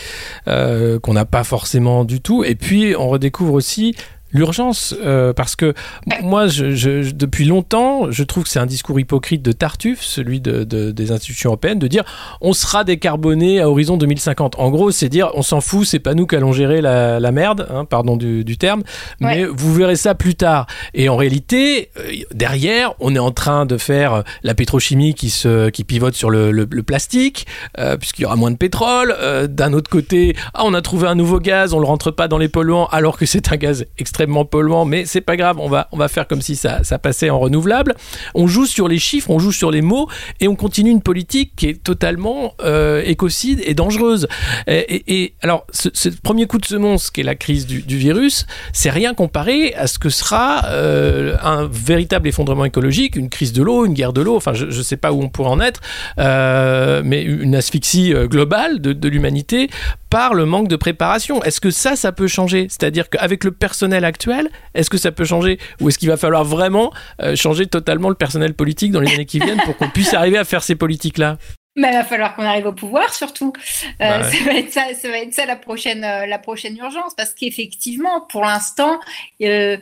[0.47, 2.43] qu'on n'a pas forcément du tout.
[2.43, 3.95] Et puis, on redécouvre aussi
[4.33, 5.75] l'urgence euh, parce que
[6.23, 10.65] moi je, depuis longtemps je trouve que c'est un discours hypocrite de Tartuffe celui de,
[10.65, 12.05] des institutions européennes de dire
[12.41, 16.15] on sera décarboné à horizon 2050 en gros c'est dire on s'en fout c'est pas
[16.15, 18.83] nous qui allons gérer la, merde hein, pardon du, terme
[19.21, 20.67] mais vous verrez ça plus tard.
[20.95, 25.71] Et en réalité euh, derrière on est en train de faire la pétrochimie qui se
[25.71, 27.47] qui pivote sur le, plastique
[27.79, 29.15] euh, puisqu'il y aura moins de pétrole
[29.49, 32.39] d'un autre côté ah on a trouvé un nouveau gaz on le rentre pas dans
[32.39, 35.69] les polluants alors que c'est un gaz extrêmement extrêmement polluant, mais c'est pas grave, on
[35.69, 37.95] va, on va faire comme si ça, ça passait en renouvelable.
[38.35, 40.09] On joue sur les chiffres, on joue sur les mots,
[40.41, 44.27] et on continue une politique qui est totalement euh, écocide et dangereuse.
[44.67, 49.15] Et, alors, ce, premier coup de semonce, qui est la crise du, virus, c'est rien
[49.15, 53.95] comparé à ce que sera euh, un véritable effondrement écologique, une crise de l'eau, une
[53.95, 55.81] guerre de l'eau, enfin, je ne sais pas où on pourrait en être,
[56.19, 59.71] euh, mais une asphyxie globale de, de l'humanité
[60.11, 61.43] par le manque de préparation.
[61.45, 62.67] Est-ce que ça, ça peut changer?
[62.69, 66.45] C'est-à-dire qu'avec le personnel actuel, est-ce que ça peut changer Ou est-ce qu'il va falloir
[66.45, 66.93] vraiment
[67.23, 70.39] euh, changer totalement le personnel politique dans les années qui viennent pour qu'on puisse arriver
[70.39, 71.39] à faire ces politiques-là?
[71.77, 73.53] Mais il va falloir qu'on arrive au pouvoir surtout.
[74.01, 76.77] Euh, bah ça, va être ça, ça va être ça la prochaine, euh, la prochaine
[76.77, 78.99] urgence parce qu'effectivement, pour l'instant,
[79.41, 79.79] on,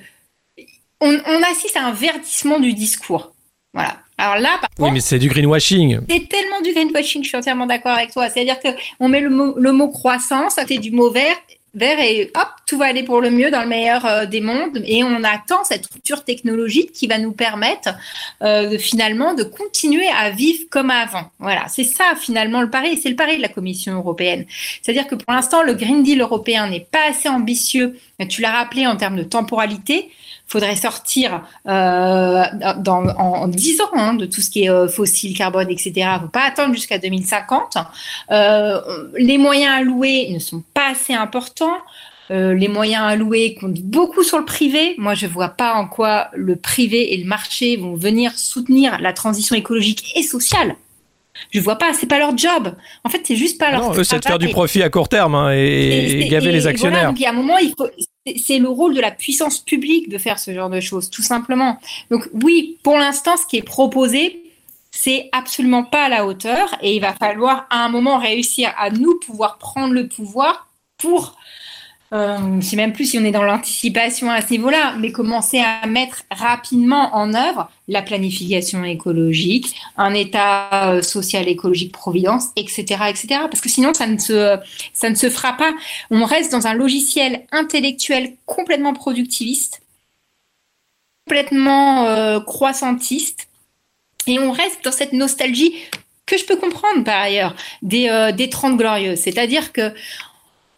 [1.01, 3.33] on, assiste à un verdissement du discours.
[3.73, 3.97] Voilà.
[4.19, 6.01] Alors là, par oui, mais c'est du greenwashing.
[6.09, 8.31] C'est tellement du greenwashing, je suis entièrement d'accord avec toi.
[8.31, 11.37] C'est-à-dire qu'on met le mot, le mot croissance, c'est du mot vert,
[11.77, 14.83] vert et hop, tout va aller pour le mieux dans le meilleur euh, des mondes.
[14.85, 17.91] Et on attend cette rupture technologique qui va nous permettre
[18.43, 21.31] euh, finalement de continuer à vivre comme avant.
[21.39, 22.97] Voilà, c'est ça finalement le pari.
[22.97, 24.47] C'est le pari de la Commission européenne.
[24.83, 27.99] C'est-à-dire que pour l'instant, le Green Deal européen n'est pas assez ambitieux.
[28.29, 30.11] Tu l'as rappelé en termes de temporalité
[30.47, 32.45] faudrait sortir euh,
[32.79, 35.93] dans, en, 10 ans hein, de tout ce qui est euh, fossile, carbone, etc.
[35.97, 37.79] Il ne faut pas attendre jusqu'à 2050.
[38.31, 38.81] Euh,
[39.17, 41.79] les moyens alloués ne sont pas assez importants.
[42.31, 44.95] Euh, les moyens alloués comptent beaucoup sur le privé.
[44.99, 49.01] Moi, je ne vois pas en quoi le privé et le marché vont venir soutenir
[49.01, 50.77] la transition écologique et sociale.
[51.51, 52.75] Je vois pas, c'est pas leur job.
[53.05, 53.81] En fait, c'est juste pas leur.
[53.81, 56.99] Non, eux, c'est de faire du profit à court terme hein, et, gaver les actionnaires.
[56.99, 57.89] Voilà, donc, il y a un moment, il faut,
[58.37, 61.79] c'est le rôle de la puissance publique de faire ce genre de choses, tout simplement.
[62.11, 64.43] Donc oui, pour l'instant, ce qui est proposé,
[64.91, 68.91] c'est absolument pas à la hauteur et il va falloir à un moment réussir à
[68.91, 71.37] nous pouvoir prendre le pouvoir pour
[72.13, 75.11] euh, je ne sais même plus si on est dans l'anticipation à ce niveau-là, mais
[75.11, 82.49] commencer à mettre rapidement en œuvre la planification écologique, un état euh, social écologique providence,
[82.55, 83.27] etc., etc.
[83.51, 84.57] Parce que sinon, ça ne se,
[84.93, 85.73] ça ne se fera pas.
[86.11, 89.83] On reste dans un logiciel intellectuel complètement productiviste,
[91.27, 93.49] complètement euh, croissantiste,
[94.29, 95.75] et on reste dans cette nostalgie
[96.25, 99.21] que je peux comprendre par ailleurs des, des 30 glorieuses.
[99.21, 99.93] C'est-à-dire que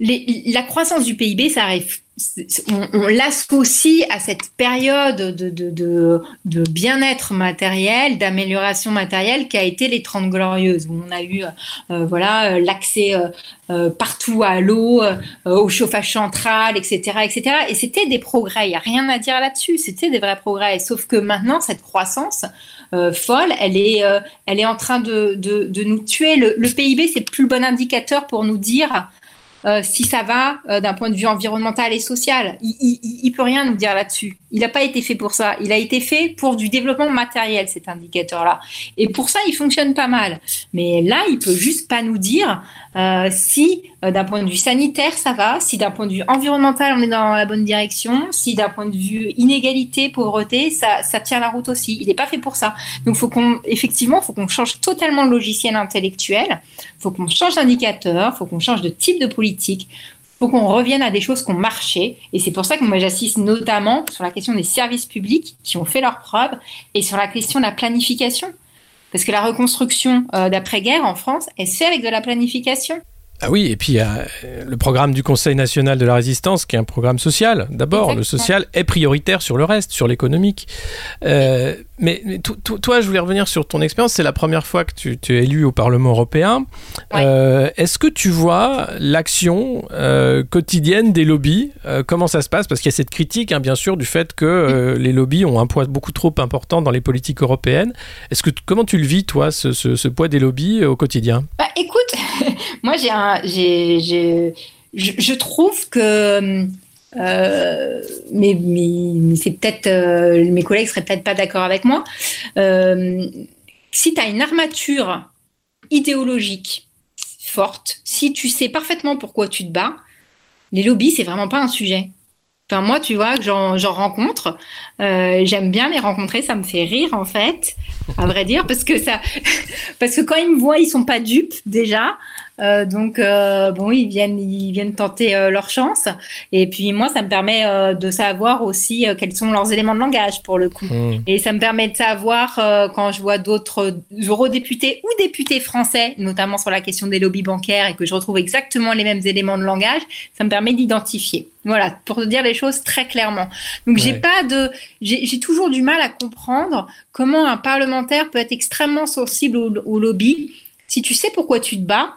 [0.01, 1.99] la croissance du PIB, ça arrive.
[2.93, 6.23] On, l'associe à cette période de,
[6.71, 11.45] bien-être matériel, d'amélioration matérielle qui a été les 30 glorieuses, où on a eu
[11.91, 13.15] euh, voilà euh, l'accès
[13.71, 15.03] euh, partout à l'eau,
[15.45, 17.19] au chauffage central, etc.
[17.25, 17.43] etc.
[17.69, 20.79] Et c'était des progrès, il n'y a rien à dire là-dessus, c'était des vrais progrès.
[20.81, 22.45] Sauf que maintenant, cette croissance
[23.13, 24.03] folle, elle est,
[24.47, 25.39] elle est en train de,
[25.85, 26.37] nous tuer.
[26.37, 29.09] Le, le PIB, c'est plus le bon indicateur pour nous dire
[29.65, 32.59] euh, si ça va euh, d'un point de vue environnemental et social.
[32.61, 34.39] Il, il, peut rien nous dire là-dessus.
[34.51, 35.57] Il n'a pas été fait pour ça.
[35.61, 38.61] Il a été fait pour du développement matériel, cet indicateur-là.
[38.97, 40.39] Et pour ça, il fonctionne pas mal.
[40.73, 42.63] Mais là, il peut juste pas nous dire
[42.97, 46.95] euh, si d'un point de vue sanitaire ça va, si d'un point de vue environnemental
[46.97, 51.41] on est dans la bonne direction, si d'un point de vue inégalité, pauvreté, ça, tient
[51.41, 51.99] la route aussi.
[52.01, 52.75] Il n'est pas fait pour ça.
[53.05, 53.17] Donc,
[53.65, 56.61] effectivement, faut qu'on change totalement le logiciel intellectuel.
[56.99, 58.37] Faut qu'on change d'indicateur.
[58.37, 59.87] Faut qu'on change de type de politique Il
[60.39, 62.17] faut qu'on revienne à des choses qui ont marché.
[62.33, 65.77] Et c'est pour ça que moi, j'assiste notamment sur la question des services publics qui
[65.77, 66.57] ont fait leurs preuves
[66.95, 68.53] et sur la question de la planification.
[69.11, 73.01] Parce que la reconstruction euh, d'après-guerre en France, elle se fait avec de la planification.
[73.41, 76.15] Ah oui, et puis il y a euh, le programme du Conseil national de la
[76.15, 77.69] résistance, qui est un programme social.
[77.71, 80.67] D'abord, le social est prioritaire sur le reste, sur l'économique.
[81.25, 82.23] Euh, mais,
[82.83, 84.13] toi, je voulais revenir sur ton expérience.
[84.13, 86.67] C'est la première fois que tu, es élu au Parlement européen.
[87.15, 89.83] Euh, est-ce que tu vois l'action
[90.51, 91.73] quotidienne des lobbies?
[92.07, 92.67] Comment ça se passe?
[92.67, 95.61] Parce qu'il y a cette critique, hein, bien sûr, du fait que les lobbies ont
[95.61, 97.93] un poids beaucoup trop important dans les politiques européennes.
[98.31, 101.45] Est-ce que comment tu le vis, toi, ce, ce poids des lobbies au quotidien?
[101.59, 102.08] Bah, Écoute,
[102.83, 103.41] moi j'ai un
[104.95, 106.73] je, trouve que hum,
[108.33, 109.89] mais, c'est peut-être
[110.51, 112.05] mes collègues seraient peut-être pas d'accord avec moi.
[113.93, 115.29] si tu as une armature
[115.91, 116.87] idéologique
[117.49, 119.97] forte, si tu sais parfaitement pourquoi tu te bats,
[120.73, 122.11] les lobbies, c'est vraiment pas un sujet.
[122.71, 124.59] Enfin, moi, tu vois, que j'en rencontre.
[125.01, 127.77] Euh, j'aime bien les rencontrer, ça me fait rire en fait,
[128.19, 129.21] à vrai dire, parce que ça,
[129.99, 132.19] parce que quand ils me voient, ils sont pas dupes déjà.
[132.61, 136.09] Euh, donc euh, bon, ils viennent, ils viennent tenter euh, leur chance.
[136.53, 140.43] Et puis moi, ça me permet de savoir aussi quels sont leurs éléments de langage
[140.43, 140.87] pour le coup.
[140.87, 141.23] Mmh.
[141.27, 142.55] Et ça me permet de savoir
[142.95, 147.89] quand je vois d'autres eurodéputés ou députés français, notamment sur la question des lobbies bancaires,
[147.89, 150.03] et que je retrouve exactement les mêmes éléments de langage,
[150.37, 151.49] ça me permet d'identifier.
[151.65, 153.49] Voilà, pour dire les choses très clairement.
[153.87, 154.71] Donc j'ai pas de,
[155.03, 159.99] j'ai toujours du mal à comprendre comment un parlementaire peut être extrêmement sensible au, au
[159.99, 160.53] lobby.
[160.87, 162.15] Si tu sais pourquoi tu te bats,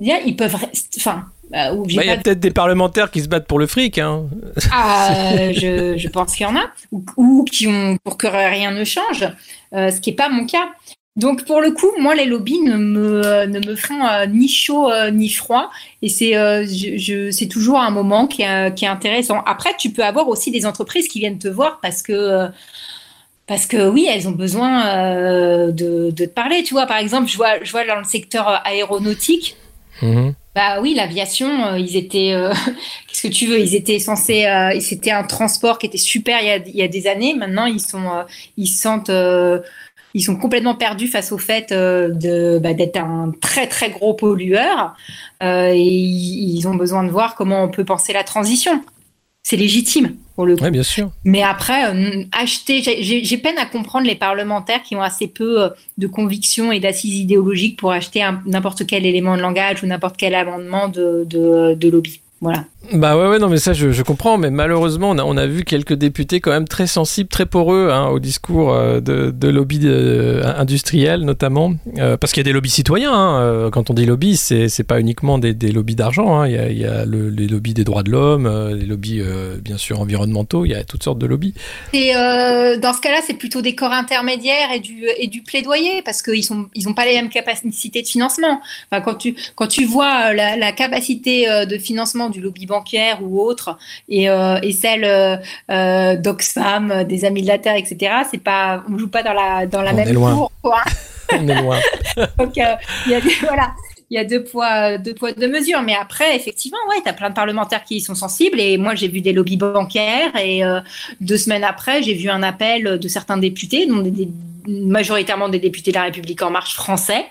[0.00, 0.56] ils peuvent.
[0.96, 1.26] Enfin.
[1.50, 3.98] Bah, bah, il y a peut-être des parlementaires qui se battent pour le fric.
[3.98, 4.26] Hein.
[4.72, 6.70] Ah, je, je, pense qu'il y en a.
[7.16, 9.28] Ou, qui ont pour que rien ne change,
[9.74, 10.68] euh, ce qui n'est pas mon cas.
[11.16, 14.88] Donc pour le coup, moi les lobbies ne me, ne me font euh, ni chaud
[14.88, 15.70] euh, ni froid
[16.02, 19.42] et c'est je, c'est toujours un moment qui est, qui est, intéressant.
[19.44, 22.46] Après, tu peux avoir aussi des entreprises qui viennent te voir parce que
[23.48, 26.62] parce que oui, elles ont besoin de, de, te parler.
[26.62, 29.56] Tu vois, par exemple, je vois, je vois dans le secteur aéronautique,
[30.02, 30.34] Mhm.
[30.54, 32.32] Bah oui, l'aviation, euh, ils étaient.
[32.32, 32.52] Euh,
[33.08, 34.46] qu'est-ce que tu veux Ils étaient censés.
[34.46, 37.34] Euh, c'était un transport qui était super il y a, il y a des années.
[37.34, 38.24] Maintenant, ils sont,
[38.56, 39.12] ils sentent.
[40.14, 44.94] ils sont complètement perdus face au fait de bah, d'être un très très gros pollueur
[45.42, 48.82] et ils ont besoin de voir comment on peut penser la transition.
[49.42, 50.16] C'est légitime.
[50.36, 51.10] Oui, bien sûr.
[51.24, 55.68] Mais après, euh, acheter, j'ai peine à comprendre les parlementaires qui ont assez peu euh,
[55.98, 60.34] de conviction et d'assises idéologiques pour acheter n'importe quel élément de langage ou n'importe quel
[60.34, 62.20] amendement de, de lobby.
[62.40, 62.64] Voilà.
[62.92, 64.38] Bah ouais, non, mais ça, je, je comprends.
[64.38, 67.90] Mais malheureusement, on a, on a, vu quelques députés quand même très sensibles, très poreux
[67.90, 71.74] hein, au discours euh, de, de lobby de, euh, industriel, notamment.
[71.98, 73.12] Euh, parce qu'il y a des lobbies citoyens.
[73.12, 73.70] Hein.
[73.70, 76.40] Quand on dit lobby, c'est pas uniquement des, des lobbies d'argent.
[76.40, 76.48] Hein.
[76.48, 79.22] Il y a, les lobbies des droits de l'homme, les lobbies,
[79.62, 80.64] bien sûr, environnementaux.
[80.64, 81.54] Il y a toutes sortes de lobbies.
[81.92, 86.22] Et dans ce cas-là, c'est plutôt des corps intermédiaires et du, et du plaidoyer, parce
[86.22, 88.60] qu'ils n'ont ils pas les mêmes capacités de financement.
[88.90, 93.76] Quand, tu, quand tu vois la, la capacité de financement du lobby bancaire ou autre,
[94.08, 95.36] et, euh, et celle euh,
[95.70, 98.22] euh, d'Oxfam, des Amis de la Terre, etc.
[98.30, 100.80] C'est pas, on joue pas dans la dans la même cour, quoi.
[101.38, 101.78] on est loin.
[102.38, 102.62] Donc il
[103.10, 103.72] y a des, voilà
[104.12, 105.82] il y a deux poids, deux poids, deux mesures.
[105.82, 108.58] Mais après, effectivement, ouais, tu as plein de parlementaires qui y sont sensibles.
[108.58, 110.34] Et moi, j'ai vu des lobbies bancaires.
[110.34, 110.62] Et
[111.20, 114.28] deux semaines après, j'ai vu un appel de certains députés, dont des,
[114.66, 117.26] majoritairement des députés de la République en marche français,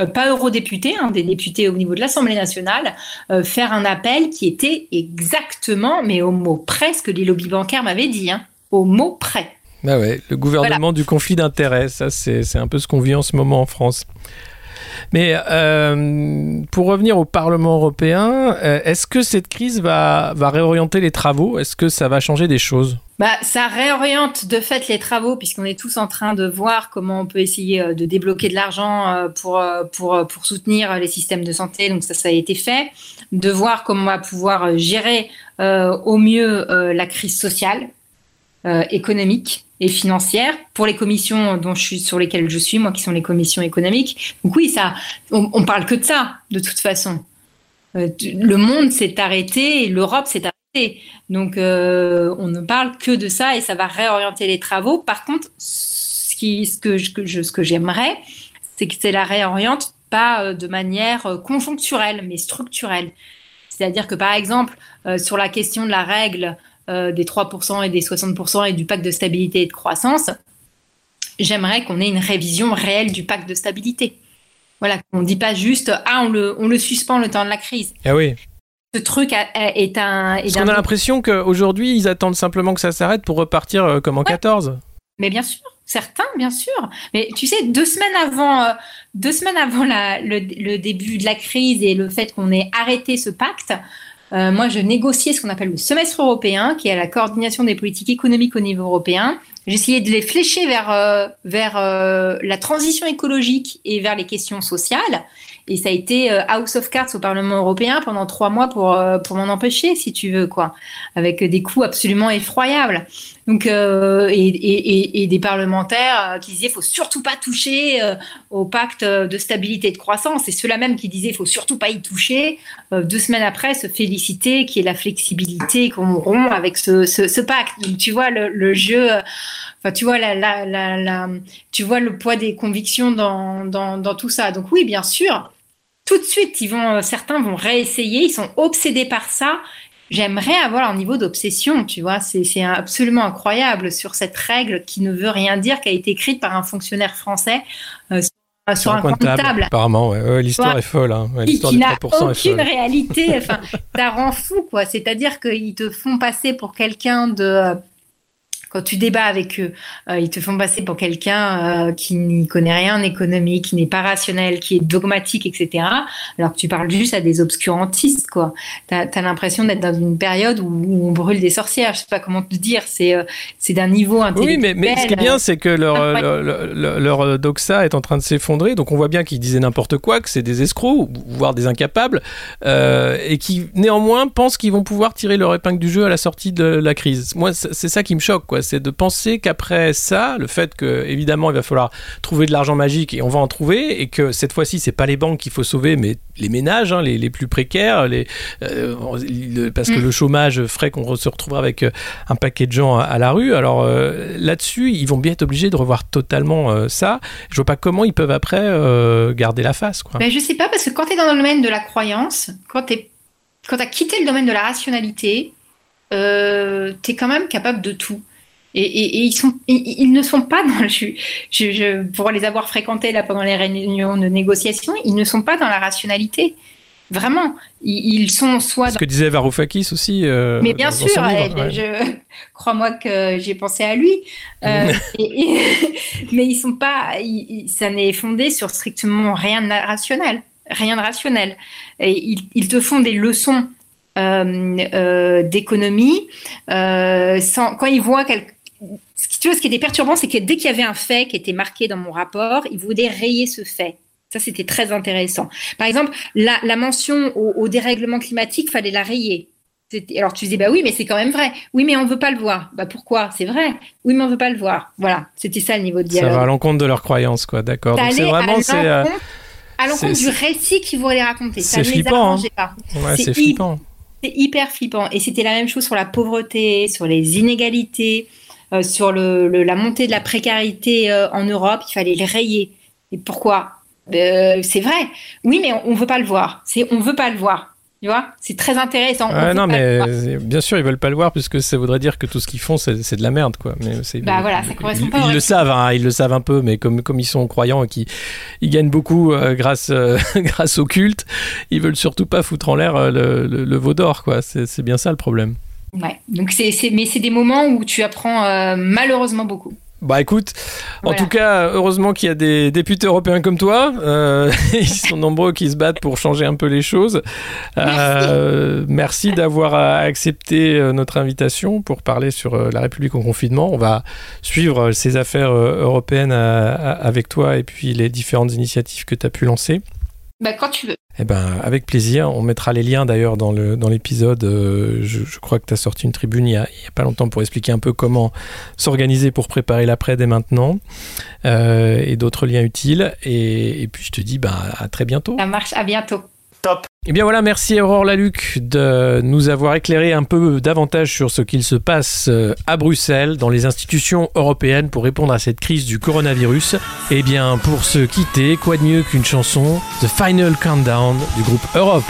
[0.00, 2.94] euh, pas eurodéputés, hein, des députés au niveau de l'Assemblée nationale,
[3.30, 7.48] euh, faire un appel qui était exactement, mais au mot près, ce que les lobbies
[7.48, 9.50] bancaires m'avaient dit, hein, au mot près.
[9.82, 13.22] Bah ouais, le gouvernement du conflit d'intérêts, ça c'est un peu ce qu'on vit en
[13.22, 14.06] ce moment en France.
[15.12, 21.58] Mais euh, pour revenir au Parlement européen, est-ce que cette crise va, réorienter les travaux?
[21.58, 22.98] Est-ce que ça va changer des choses?
[23.20, 27.20] Bah, ça réoriente de fait les travaux puisqu'on est tous en train de voir comment
[27.20, 29.84] on peut essayer euh, de débloquer de l'argent euh, euh,
[30.24, 31.88] pour soutenir les systèmes de santé.
[31.88, 32.90] Donc ça, ça a été fait.
[33.30, 37.88] De voir comment on va pouvoir gérer au mieux la crise sociale,
[38.90, 43.02] économique et financière pour les commissions dont je suis, sur lesquelles je suis, moi qui
[43.02, 44.34] sont les commissions économiques.
[44.42, 44.94] Donc oui, ça,
[45.30, 47.22] on, parle que de ça de toute façon.
[47.94, 51.02] le monde s'est arrêté, l'Europe s'est arrêtée.
[51.28, 54.98] Donc, euh, on ne parle que de ça et ça va réorienter les travaux.
[54.98, 58.16] Par contre, ce, qui, ce que, je, ce que j'aimerais,
[58.76, 63.10] c'est que c'est la réoriente pas euh, de manière euh, conjoncturelle, mais structurelle.
[63.68, 64.76] C'est-à-dire que, par exemple,
[65.18, 66.56] sur la question de la règle
[66.88, 70.30] des 3% et des 60% et du pacte de stabilité et de croissance,
[71.38, 74.16] j'aimerais qu'on ait une révision réelle du pacte de stabilité.
[74.80, 77.48] Voilà, qu'on ne dit pas juste ah on le, on le suspend le temps de
[77.48, 77.94] la crise.
[78.04, 78.34] Ah oui
[78.94, 80.36] ce truc est un.
[80.36, 84.00] Est Parce qu'on a l'impression qu'aujourd'hui, ils attendent simplement que ça s'arrête pour repartir euh,
[84.00, 84.78] comme en 14.
[85.18, 86.72] Mais bien sûr, certains, bien sûr.
[87.12, 88.72] Mais tu sais, deux semaines avant, euh,
[89.14, 93.30] deux semaines avant le, début de la crise et le fait qu'on ait arrêté ce
[93.30, 93.74] pacte,
[94.32, 97.74] euh, moi, je négociais ce qu'on appelle le semestre européen, qui est la coordination des
[97.74, 99.38] politiques économiques au niveau européen.
[99.66, 101.74] J'essayais de les flécher vers, vers
[102.42, 105.24] la transition écologique et vers les questions sociales.
[105.66, 108.92] Et ça a été euh, House of Cards au Parlement européen pendant trois mois pour,
[108.92, 110.74] euh, pour m'en empêcher, si tu veux, quoi.
[111.16, 113.06] Avec des coûts absolument effroyables.
[113.46, 118.00] Donc, euh, et, des parlementaires qui disaient, faut surtout pas toucher
[118.50, 120.48] au pacte de stabilité et de croissance.
[120.48, 122.58] Et ceux-là même qui disaient, faut surtout pas y toucher,
[122.92, 127.80] deux semaines après, se féliciter qu'il y ait la flexibilité qu'on rompt avec ce, pacte.
[127.80, 129.08] Donc, tu vois le, jeu.
[129.80, 131.28] Enfin, tu vois la, la,
[131.70, 134.52] tu vois le poids des convictions dans, dans, dans tout ça.
[134.52, 135.50] Donc oui, bien sûr,
[136.04, 139.60] tout de suite, ils vont, certains vont réessayer, ils sont obsédés par ça
[140.10, 142.20] j'aimerais avoir leur niveau d'obsession, tu vois.
[142.20, 146.40] C'est absolument incroyable sur cette règle qui ne veut rien dire, qui a été écrite
[146.40, 147.62] par un fonctionnaire français.
[148.12, 148.20] Euh,
[148.74, 149.64] sur un comptable.
[149.64, 150.42] Apparemment, ouais.
[150.42, 151.12] l'histoire est folle.
[151.12, 151.28] Hein.
[151.44, 153.34] qui, n'a aucune réalité.
[153.36, 153.60] Enfin,
[153.96, 154.86] ça rend fou, quoi.
[154.86, 157.74] C'est-à-dire qu'ils te font passer pour quelqu'un de
[158.74, 159.72] quand tu débats avec eux,
[160.10, 163.76] euh, ils te font passer pour quelqu'un euh, qui n'y connaît rien en économie, qui
[163.76, 165.84] n'est pas rationnel, qui est dogmatique, etc.
[166.40, 168.52] Alors que tu parles juste à des obscurantistes, quoi.
[168.88, 171.94] Tu as, l'impression d'être dans une période où, on brûle des sorcières.
[171.94, 172.82] Je sais pas comment te dire.
[172.84, 173.22] C'est euh,
[173.60, 174.56] c'est d'un niveau intellectuel.
[174.56, 178.00] Oui, mais, mais ce qui est bien, c'est que leur, leur, leur, doxa est en
[178.00, 178.74] train de s'effondrer.
[178.74, 182.22] Donc on voit bien qu'ils disaient n'importe quoi, que c'est des escrocs, voire des incapables,
[182.64, 186.50] et qui néanmoins pensent qu'ils vont pouvoir tirer leur épingle du jeu à la sortie
[186.50, 187.36] de la crise.
[187.36, 191.04] Moi, c'est ça qui me choque, quoi c'est de penser qu'après ça, le fait que
[191.06, 191.90] évidemment il va falloir
[192.22, 195.06] trouver de l'argent magique et on va en trouver et que cette fois-ci c'est pas
[195.06, 198.26] les banques qu'il faut sauver mais les ménages, hein, les, les, plus précaires, les,
[198.62, 200.02] euh, parce que mm.
[200.02, 201.90] le chômage ferait qu'on se retrouvera avec euh,
[202.28, 203.54] un paquet de gens à, la rue.
[203.54, 207.20] Alors euh, là-dessus, ils vont bien être obligés de revoir totalement ça.
[207.50, 208.62] Je vois pas comment ils peuvent après
[209.34, 210.02] garder la face.
[210.02, 210.18] Quoi.
[210.18, 212.50] Ben, je sais pas, parce que quand tu es dans le domaine de la croyance,
[212.68, 212.94] quand tu
[213.70, 215.52] as quitté le domaine de la rationalité,
[216.10, 218.22] tu es quand même capable de tout.
[218.76, 220.88] Et, ils, sont, ils, ne sont pas dans.
[220.88, 221.06] Je,
[221.50, 225.56] je, pour les avoir fréquentés là pendant les réunions de négociation, ils ne sont pas
[225.56, 226.56] dans la rationalité.
[227.10, 228.90] Vraiment, ils, sont soit.
[228.90, 230.22] Ce que disait Varoufakis aussi.
[230.24, 232.12] Euh, mais bien sûr, je
[232.54, 234.12] crois-moi que j'ai pensé à lui.
[234.64, 234.92] Euh,
[236.32, 237.12] mais ils sont pas.
[237.68, 241.56] ça n'est fondé sur strictement rien de rationnel, rien de rationnel.
[242.00, 243.68] Et ils, te font des leçons
[244.18, 246.26] euh, d'économie
[246.66, 248.54] quand ils voient quelque
[249.16, 250.94] ce qui, tu vois, ce qui était perturbant, c'est que dès qu'il y avait un
[250.94, 253.96] fait qui était marqué dans mon rapport, il voulait rayer ce fait.
[254.30, 255.48] Ça, c'était très intéressant.
[255.78, 259.48] Par exemple, la, mention au, dérèglement climatique, fallait la rayer.
[260.16, 261.52] Alors tu disais, bah oui, mais c'est quand même vrai.
[261.72, 262.70] Oui, mais on ne veut pas le voir.
[262.74, 263.30] Bah pourquoi?
[263.36, 263.74] C'est vrai.
[264.04, 264.92] Oui, mais on ne veut pas le voir.
[264.98, 266.32] Voilà, c'était ça le niveau de dialogue.
[266.32, 267.62] Ça va à l'encontre de leurs croyances, quoi.
[267.62, 267.96] D'accord.
[268.10, 269.04] C'est vraiment c'est euh,
[269.78, 271.60] à l'encontre du récit qu'ils voulaient raconter.
[271.60, 272.36] C'est flippant.
[272.36, 272.70] Hein.
[272.96, 273.78] Ouais, c'est flippant.
[274.24, 275.08] C'est hyper flippant.
[275.10, 278.26] Et c'était la même chose sur la pauvreté, sur les inégalités.
[278.74, 282.72] Euh, sur le, la montée de la précarité euh, en Europe, il fallait le rayer.
[283.12, 283.72] Et pourquoi?
[284.12, 285.08] Euh, C'est vrai.
[285.44, 286.62] Oui, mais on ne veut pas le voir.
[286.64, 287.70] C'est on veut pas le voir.
[288.02, 289.30] Tu vois, c'est très intéressant.
[289.54, 292.38] non, mais bien sûr, ils veulent pas le voir puisque ça voudrait dire que tout
[292.38, 293.76] ce qu'ils font, c'est de la merde, quoi.
[293.80, 295.22] Mais bah voilà, ça correspond ils, pas.
[295.26, 297.82] Ils le savent, hein, ils le savent un peu, mais comme comme ils sont croyants
[297.82, 298.04] et qu'ils
[298.60, 299.90] ils gagnent beaucoup grâce
[300.36, 301.24] grâce au culte,
[301.70, 304.42] ils veulent surtout pas foutre en l'air le, le, le veau d'or, quoi.
[304.42, 305.54] C'est bien ça le problème.
[305.94, 306.20] Ouais.
[306.28, 309.72] Donc c'est, mais c'est des moments où tu apprends euh, malheureusement beaucoup.
[310.02, 310.52] Bah écoute,
[311.02, 313.90] en tout cas, heureusement qu'il y a des députés européens comme toi.
[314.02, 317.22] Euh, ils sont nombreux qui se battent pour changer un peu les choses.
[317.78, 323.72] Euh, merci, d'avoir accepté notre invitation pour parler sur la République en confinement.
[323.72, 324.04] On va
[324.42, 329.46] suivre ces affaires européennes avec toi et puis les différentes initiatives que tu as pu
[329.46, 329.80] lancer.
[330.42, 330.96] Bah, quand tu veux.
[331.18, 332.30] Eh ben, avec plaisir.
[332.34, 334.38] On mettra les liens d'ailleurs dans l'épisode.
[334.38, 336.90] Dans euh, je, je, crois que tu as sorti une tribune il n'y a, a,
[336.94, 338.32] pas longtemps pour expliquer un peu comment
[338.76, 340.78] s'organiser pour préparer l'après dès maintenant
[341.44, 343.14] euh, et d'autres liens utiles.
[343.22, 345.36] Et, et, puis je te dis bah, à très bientôt.
[345.38, 346.22] Ça marche, à bientôt.
[346.62, 346.86] Top.
[347.06, 351.42] Eh bien voilà, merci Aurore Laluc de nous avoir éclairé un peu davantage sur ce
[351.42, 355.84] qu'il se passe euh, à Bruxelles, dans les institutions européennes pour répondre à cette crise
[355.84, 356.76] du coronavirus.
[357.10, 361.66] Eh bien pour se quitter, quoi de mieux qu'une chanson The Final Countdown du groupe
[361.74, 362.04] Europe